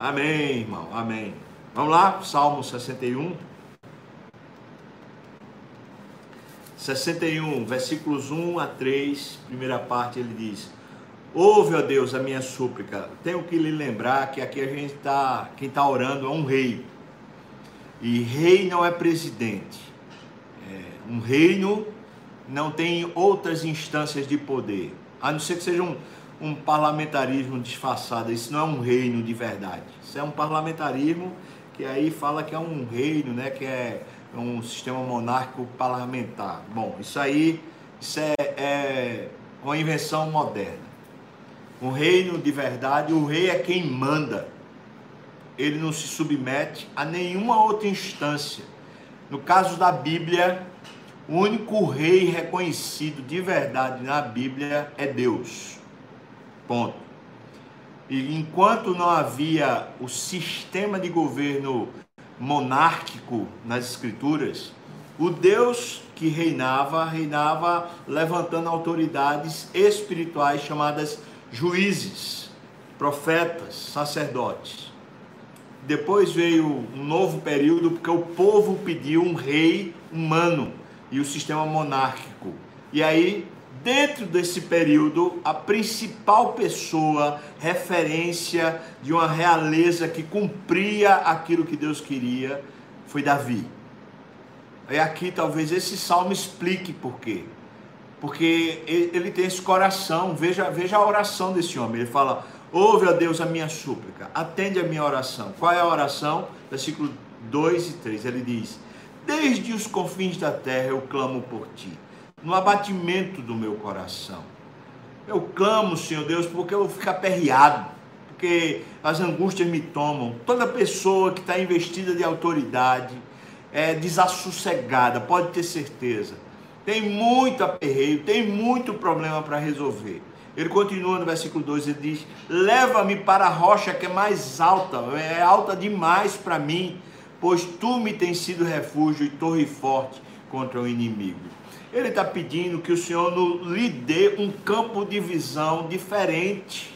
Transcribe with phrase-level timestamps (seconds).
[0.00, 0.90] Amém, irmão.
[0.92, 1.34] Amém.
[1.74, 3.34] Vamos lá, Salmo 61.
[6.76, 10.70] 61, versículos 1 a 3, primeira parte, ele diz:
[11.34, 13.10] Ouve, ó Deus, a minha súplica.
[13.24, 16.86] Tenho que lhe lembrar que aqui a gente está, quem está orando é um rei.
[18.00, 19.80] E rei não é presidente.
[20.70, 21.84] É, um reino
[22.48, 25.96] não tem outras instâncias de poder, a não ser que seja um,
[26.40, 28.32] um parlamentarismo disfarçado.
[28.32, 29.82] Isso não é um reino de verdade.
[30.02, 31.32] Isso é um parlamentarismo
[31.74, 33.50] que aí fala que é um reino, né?
[33.50, 34.02] Que é
[34.34, 36.62] um sistema monárquico parlamentar.
[36.74, 37.60] Bom, isso aí
[38.00, 39.28] isso é, é
[39.62, 40.88] uma invenção moderna.
[41.82, 44.48] Um reino de verdade, o rei é quem manda.
[45.56, 48.64] Ele não se submete a nenhuma outra instância.
[49.28, 50.66] No caso da Bíblia,
[51.28, 55.77] o único rei reconhecido de verdade na Bíblia é Deus.
[56.68, 56.94] Ponto.
[58.10, 61.88] E enquanto não havia o sistema de governo
[62.38, 64.72] monárquico nas escrituras,
[65.18, 72.50] o Deus que reinava, reinava levantando autoridades espirituais chamadas juízes,
[72.98, 74.92] profetas, sacerdotes.
[75.86, 80.72] Depois veio um novo período porque o povo pediu um rei humano
[81.10, 82.52] e o sistema monárquico.
[82.92, 83.46] E aí,
[83.82, 92.00] dentro desse período, a principal pessoa, referência de uma realeza que cumpria aquilo que Deus
[92.00, 92.62] queria,
[93.06, 93.66] foi Davi.
[94.90, 97.44] E aqui talvez esse salmo explique por quê.
[98.20, 102.00] Porque ele tem esse coração, veja, veja a oração desse homem.
[102.00, 105.54] Ele fala: Ouve a Deus a minha súplica, atende a minha oração.
[105.58, 106.48] Qual é a oração?
[106.68, 107.12] Versículo
[107.50, 108.24] 2 e 3.
[108.24, 108.80] Ele diz:
[109.24, 111.92] Desde os confins da terra eu clamo por ti,
[112.42, 114.42] no abatimento do meu coração.
[115.26, 117.86] Eu clamo, Senhor Deus, porque eu vou ficar aperreado,
[118.28, 120.36] porque as angústias me tomam.
[120.46, 123.14] Toda pessoa que está investida de autoridade
[123.72, 126.34] é desassossegada, pode ter certeza.
[126.84, 130.22] Tem muito aperreio, tem muito problema para resolver.
[130.56, 134.96] Ele continua no versículo 2, ele diz: Leva-me para a rocha que é mais alta,
[135.16, 137.00] é alta demais para mim
[137.40, 141.38] pois tu me tens sido refúgio e torre forte contra o inimigo.
[141.92, 143.32] Ele está pedindo que o Senhor
[143.66, 146.94] lhe dê um campo de visão diferente,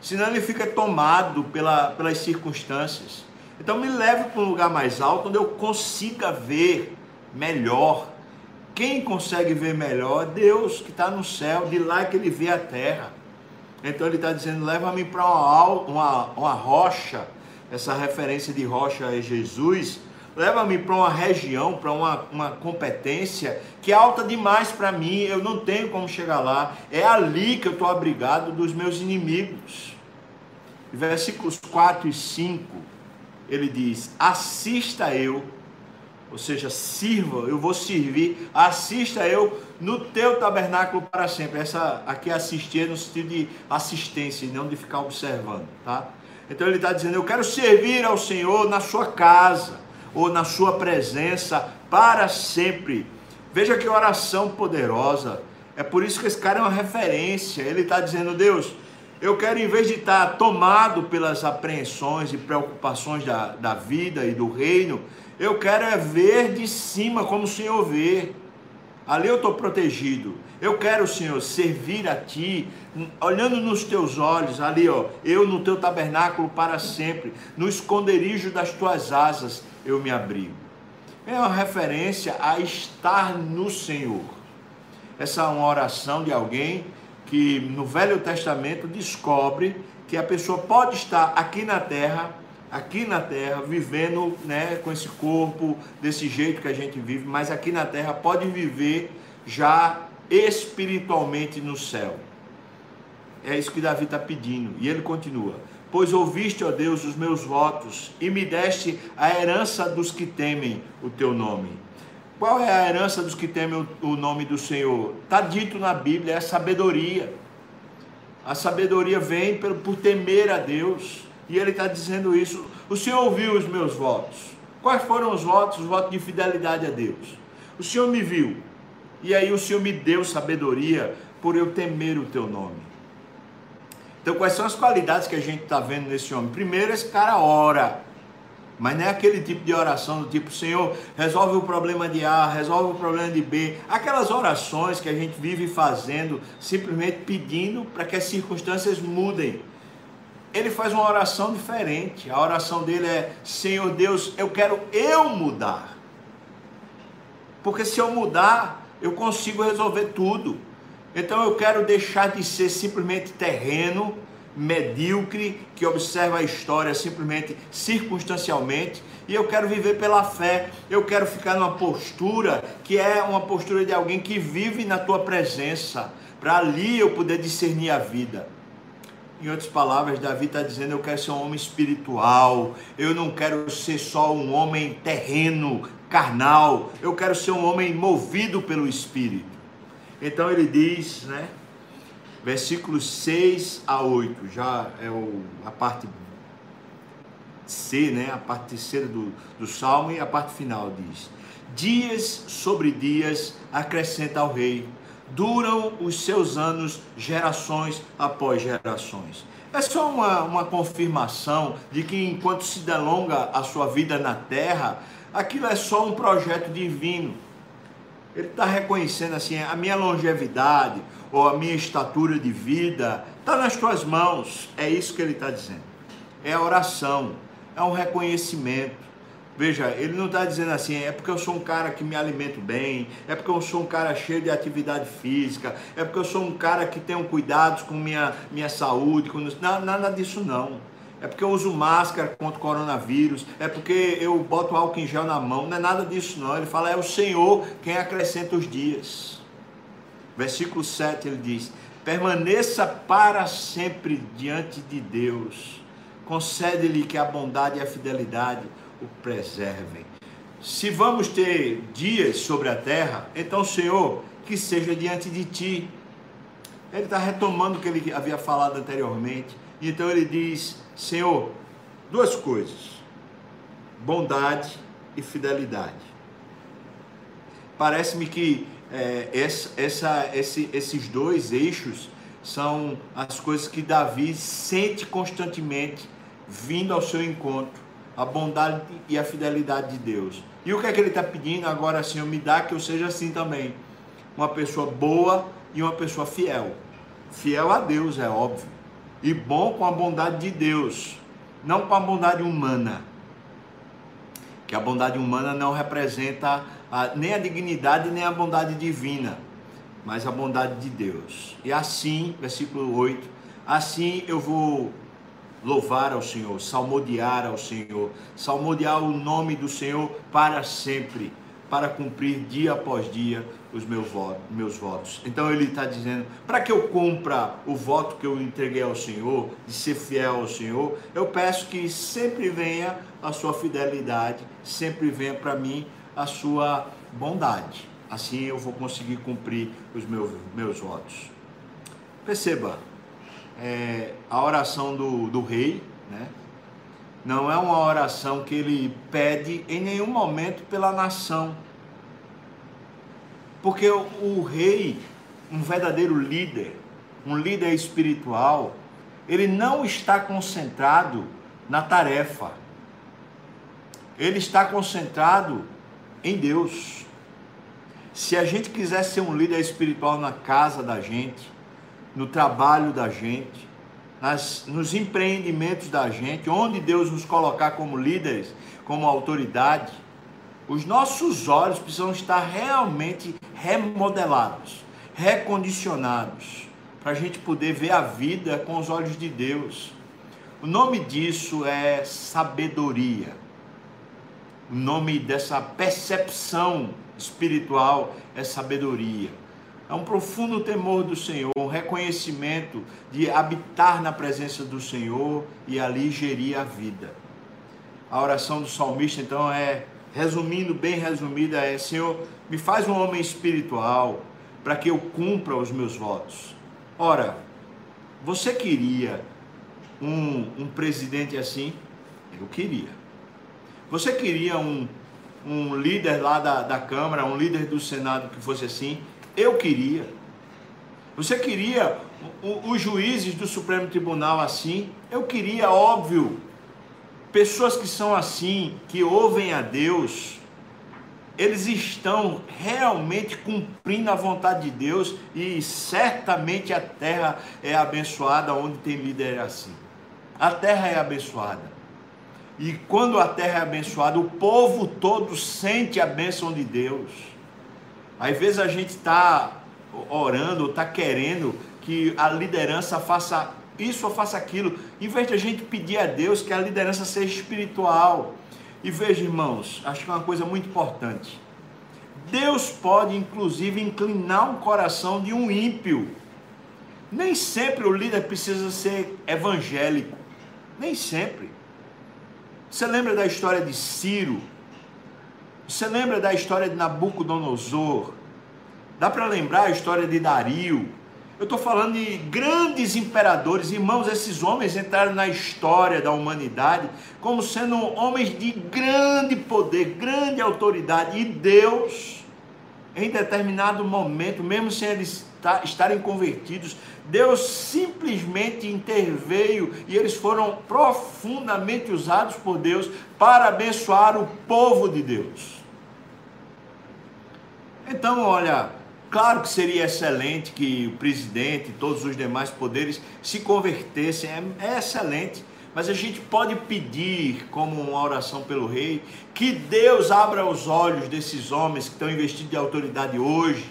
[0.00, 3.24] senão ele fica tomado pela, pelas circunstâncias.
[3.60, 6.96] Então me leve para um lugar mais alto, onde eu consiga ver
[7.34, 8.08] melhor.
[8.74, 12.48] Quem consegue ver melhor é Deus que está no céu, de lá que ele vê
[12.48, 13.12] a terra.
[13.84, 17.26] Então ele está dizendo: leva-me para uma, uma, uma rocha
[17.72, 19.98] essa referência de rocha é Jesus,
[20.34, 25.42] leva-me para uma região, para uma, uma competência que é alta demais para mim, eu
[25.42, 26.76] não tenho como chegar lá.
[26.90, 29.94] É ali que eu estou abrigado dos meus inimigos.
[30.92, 32.64] Versículos 4 e 5,
[33.48, 35.42] ele diz: Assista eu,
[36.30, 41.60] ou seja, sirva, eu vou servir, assista eu no teu tabernáculo para sempre.
[41.60, 46.08] Essa aqui é assistir no sentido de assistência, e não de ficar observando, tá?
[46.50, 49.82] Então ele está dizendo: Eu quero servir ao Senhor na sua casa
[50.14, 53.06] ou na sua presença para sempre.
[53.52, 55.42] Veja que oração poderosa.
[55.76, 57.62] É por isso que esse cara é uma referência.
[57.62, 58.72] Ele está dizendo: Deus,
[59.20, 64.32] eu quero, em vez de estar tomado pelas apreensões e preocupações da, da vida e
[64.32, 65.00] do reino,
[65.38, 68.32] eu quero é ver de cima como o Senhor vê.
[69.06, 70.36] Ali eu estou protegido.
[70.60, 72.68] Eu quero, Senhor, servir a Ti,
[73.20, 78.70] olhando nos Teus olhos, ali, ó, eu no Teu tabernáculo para sempre, no esconderijo das
[78.72, 80.54] Tuas asas eu me abrigo.
[81.26, 84.22] É uma referência a estar no Senhor.
[85.18, 86.84] Essa é uma oração de alguém
[87.26, 89.76] que no Velho Testamento descobre
[90.08, 92.30] que a pessoa pode estar aqui na terra,
[92.72, 97.50] aqui na terra, vivendo né, com esse corpo, desse jeito que a gente vive, mas
[97.50, 99.12] aqui na terra pode viver
[99.44, 102.16] já espiritualmente no céu.
[103.44, 104.74] É isso que Davi está pedindo.
[104.80, 105.56] E ele continua:
[105.90, 110.82] Pois ouviste, ó Deus, os meus votos e me deste a herança dos que temem
[111.02, 111.68] o teu nome.
[112.38, 115.14] Qual é a herança dos que temem o nome do Senhor?
[115.24, 117.32] Está dito na Bíblia, é sabedoria.
[118.44, 121.31] A sabedoria vem por temer a Deus.
[121.48, 122.64] E ele está dizendo isso.
[122.88, 124.52] O Senhor ouviu os meus votos.
[124.80, 125.78] Quais foram os votos?
[125.78, 127.38] Os votos de fidelidade a Deus.
[127.78, 128.56] O Senhor me viu.
[129.22, 132.82] E aí o Senhor me deu sabedoria por eu temer o teu nome.
[134.22, 136.50] Então, quais são as qualidades que a gente está vendo nesse homem?
[136.50, 138.02] Primeiro, esse cara ora.
[138.78, 142.48] Mas não é aquele tipo de oração do tipo, Senhor, resolve o problema de A,
[142.48, 143.76] resolve o problema de B.
[143.88, 149.60] Aquelas orações que a gente vive fazendo, simplesmente pedindo para que as circunstâncias mudem.
[150.52, 152.30] Ele faz uma oração diferente.
[152.30, 155.96] A oração dele é: Senhor Deus, eu quero eu mudar.
[157.62, 160.58] Porque se eu mudar, eu consigo resolver tudo.
[161.14, 164.16] Então eu quero deixar de ser simplesmente terreno,
[164.56, 170.70] medíocre, que observa a história simplesmente circunstancialmente, e eu quero viver pela fé.
[170.90, 175.20] Eu quero ficar numa postura que é uma postura de alguém que vive na tua
[175.20, 178.48] presença, para ali eu poder discernir a vida.
[179.42, 183.68] Em outras palavras, Davi está dizendo: Eu quero ser um homem espiritual, eu não quero
[183.68, 189.50] ser só um homem terreno, carnal, eu quero ser um homem movido pelo Espírito.
[190.20, 191.48] Então ele diz, né?
[192.44, 196.06] Versículos 6 a 8, já é o, a parte
[197.66, 198.30] C, né?
[198.32, 201.28] A parte terceira do, do salmo e a parte final diz:
[201.74, 204.88] Dias sobre dias acrescenta ao rei
[205.34, 209.44] duram os seus anos gerações após gerações.
[209.72, 214.98] É só uma, uma confirmação de que enquanto se delonga a sua vida na terra,
[215.32, 217.34] aquilo é só um projeto divino.
[218.36, 223.76] Ele está reconhecendo assim, a minha longevidade ou a minha estatura de vida está nas
[223.76, 224.68] tuas mãos.
[224.76, 225.82] É isso que ele está dizendo.
[226.44, 227.32] É a oração,
[227.74, 228.96] é um reconhecimento.
[229.56, 232.58] Veja, ele não está dizendo assim, é porque eu sou um cara que me alimento
[232.58, 236.42] bem, é porque eu sou um cara cheio de atividade física, é porque eu sou
[236.42, 239.38] um cara que tenho cuidados com minha, minha saúde, com...
[239.38, 240.80] Não, nada disso não.
[241.20, 245.24] É porque eu uso máscara contra o coronavírus, é porque eu boto álcool em gel
[245.24, 246.56] na mão, não é nada disso não.
[246.56, 249.40] Ele fala, é o Senhor quem acrescenta os dias.
[250.36, 251.72] Versículo 7 ele diz:
[252.04, 255.80] permaneça para sempre diante de Deus,
[256.24, 258.62] concede-lhe que a bondade e a fidelidade
[259.02, 260.04] o preservem.
[260.62, 265.88] Se vamos ter dias sobre a terra, então, Senhor, que seja diante de ti.
[266.92, 269.56] Ele está retomando o que ele havia falado anteriormente.
[269.80, 271.50] Então ele diz: Senhor,
[272.10, 273.02] duas coisas:
[274.00, 274.78] bondade
[275.16, 276.12] e fidelidade.
[277.76, 282.08] Parece-me que é, essa, essa, esse, esses dois eixos
[282.42, 286.08] são as coisas que Davi sente constantemente
[286.46, 287.81] vindo ao seu encontro
[288.16, 290.42] a bondade e a fidelidade de Deus.
[290.64, 293.06] E o que é que ele está pedindo agora, Senhor, me dá que eu seja
[293.06, 293.74] assim também.
[294.36, 296.72] Uma pessoa boa e uma pessoa fiel.
[297.30, 298.68] Fiel a Deus, é óbvio.
[299.22, 301.18] E bom com a bondade de Deus,
[301.64, 303.02] não com a bondade humana.
[304.66, 309.38] Que a bondade humana não representa a, nem a dignidade nem a bondade divina,
[310.04, 311.56] mas a bondade de Deus.
[311.64, 313.28] E assim, versículo 8,
[313.66, 314.92] assim eu vou
[315.64, 321.32] louvar ao Senhor, salmodiar ao Senhor, salmodiar o nome do Senhor para sempre,
[321.70, 324.42] para cumprir dia após dia os meus votos.
[324.50, 325.22] Meus votos.
[325.24, 329.50] Então ele está dizendo: para que eu cumpra o voto que eu entreguei ao Senhor,
[329.66, 335.34] de ser fiel ao Senhor, eu peço que sempre venha a sua fidelidade, sempre venha
[335.34, 337.88] para mim a sua bondade.
[338.10, 341.30] Assim eu vou conseguir cumprir os meus, meus votos.
[342.26, 342.78] Perceba,
[343.60, 346.28] é, a oração do, do rei, né?
[347.24, 351.54] não é uma oração que ele pede em nenhum momento pela nação.
[353.62, 355.00] Porque o, o rei,
[355.50, 356.76] um verdadeiro líder,
[357.26, 358.74] um líder espiritual,
[359.28, 361.24] ele não está concentrado
[361.68, 362.52] na tarefa.
[364.18, 365.64] Ele está concentrado
[366.24, 367.06] em Deus.
[368.12, 371.50] Se a gente quiser ser um líder espiritual na casa da gente,
[372.14, 373.68] no trabalho da gente,
[374.20, 378.54] nas, nos empreendimentos da gente, onde Deus nos colocar como líderes,
[378.84, 379.92] como autoridade,
[380.68, 386.68] os nossos olhos precisam estar realmente remodelados, recondicionados,
[387.02, 389.92] para a gente poder ver a vida com os olhos de Deus.
[390.62, 393.36] O nome disso é sabedoria.
[394.70, 399.30] O nome dessa percepção espiritual é sabedoria.
[399.88, 405.78] É um profundo temor do Senhor, um reconhecimento de habitar na presença do Senhor e
[405.78, 407.14] ali gerir a vida.
[408.10, 409.84] A oração do salmista, então, é,
[410.14, 414.22] resumindo, bem resumida, é: Senhor, me faz um homem espiritual
[414.62, 416.54] para que eu cumpra os meus votos.
[416.98, 417.36] Ora,
[418.24, 419.20] você queria
[420.00, 421.72] um, um presidente assim?
[422.40, 422.88] Eu queria.
[423.90, 424.88] Você queria um,
[425.46, 428.98] um líder lá da, da Câmara, um líder do Senado que fosse assim?
[429.36, 430.06] Eu queria.
[431.16, 431.98] Você queria
[432.42, 434.90] os juízes do Supremo Tribunal assim?
[435.10, 436.40] Eu queria, óbvio.
[437.30, 440.38] Pessoas que são assim, que ouvem a Deus,
[441.38, 448.78] eles estão realmente cumprindo a vontade de Deus e certamente a terra é abençoada onde
[448.78, 449.74] tem líder assim.
[450.38, 451.72] A terra é abençoada.
[452.58, 457.10] E quando a terra é abençoada, o povo todo sente a bênção de Deus.
[458.18, 459.62] Às vezes a gente está
[460.08, 465.36] orando, está querendo que a liderança faça isso ou faça aquilo, em vez de a
[465.36, 468.34] gente pedir a Deus que a liderança seja espiritual.
[468.84, 471.40] E veja, irmãos, acho que é uma coisa muito importante.
[472.30, 476.08] Deus pode, inclusive, inclinar o coração de um ímpio.
[477.10, 480.16] Nem sempre o líder precisa ser evangélico.
[480.78, 481.50] Nem sempre.
[482.70, 484.40] Você lembra da história de Ciro?
[485.66, 488.12] Você lembra da história de Nabucodonosor?
[488.98, 490.88] Dá para lembrar a história de Dario?
[491.38, 496.88] Eu estou falando de grandes imperadores, irmãos, esses homens entraram na história da humanidade
[497.20, 502.21] como sendo homens de grande poder, grande autoridade, e Deus,
[502.94, 505.26] em determinado momento, mesmo sem eles
[505.64, 514.26] estarem convertidos, Deus simplesmente interveio e eles foram profundamente usados por Deus para abençoar o
[514.46, 515.62] povo de Deus.
[517.88, 518.70] Então, olha,
[519.12, 524.42] Claro que seria excelente que o presidente e todos os demais poderes se convertessem, é,
[524.58, 525.44] é, excelente,
[525.74, 529.02] mas a gente pode pedir, como uma oração pelo rei,
[529.32, 533.64] que Deus abra os olhos desses homens que estão investidos de autoridade hoje,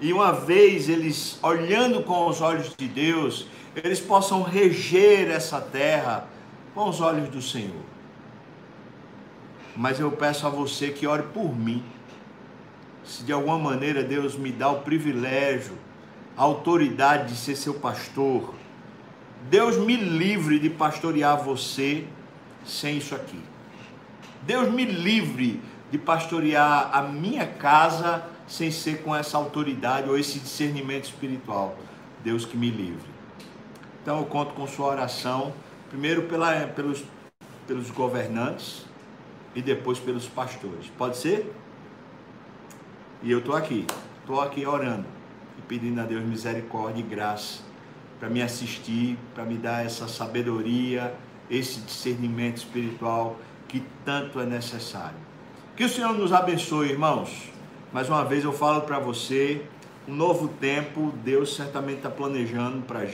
[0.00, 3.46] e uma vez eles olhando com os olhos de Deus,
[3.76, 6.26] eles possam reger essa terra
[6.74, 7.84] com os olhos do Senhor.
[9.76, 11.82] Mas eu peço a você que ore por mim
[13.04, 15.74] se de alguma maneira Deus me dá o privilégio,
[16.36, 18.54] a autoridade de ser seu pastor,
[19.50, 22.06] Deus me livre de pastorear você
[22.64, 23.38] sem isso aqui.
[24.42, 25.60] Deus me livre
[25.90, 31.76] de pastorear a minha casa sem ser com essa autoridade ou esse discernimento espiritual.
[32.22, 33.08] Deus que me livre.
[34.02, 35.52] Então eu conto com sua oração,
[35.90, 37.04] primeiro pela, pelos,
[37.66, 38.86] pelos governantes
[39.54, 40.90] e depois pelos pastores.
[40.96, 41.54] Pode ser?
[43.22, 43.86] E eu estou aqui,
[44.20, 45.06] estou aqui orando
[45.58, 47.73] e pedindo a Deus misericórdia e graça
[48.18, 51.14] para me assistir, para me dar essa sabedoria,
[51.50, 55.16] esse discernimento espiritual que tanto é necessário.
[55.76, 57.50] Que o Senhor nos abençoe, irmãos.
[57.92, 59.62] Mais uma vez eu falo para você,
[60.06, 63.12] um novo tempo, Deus certamente está planejando para a gente.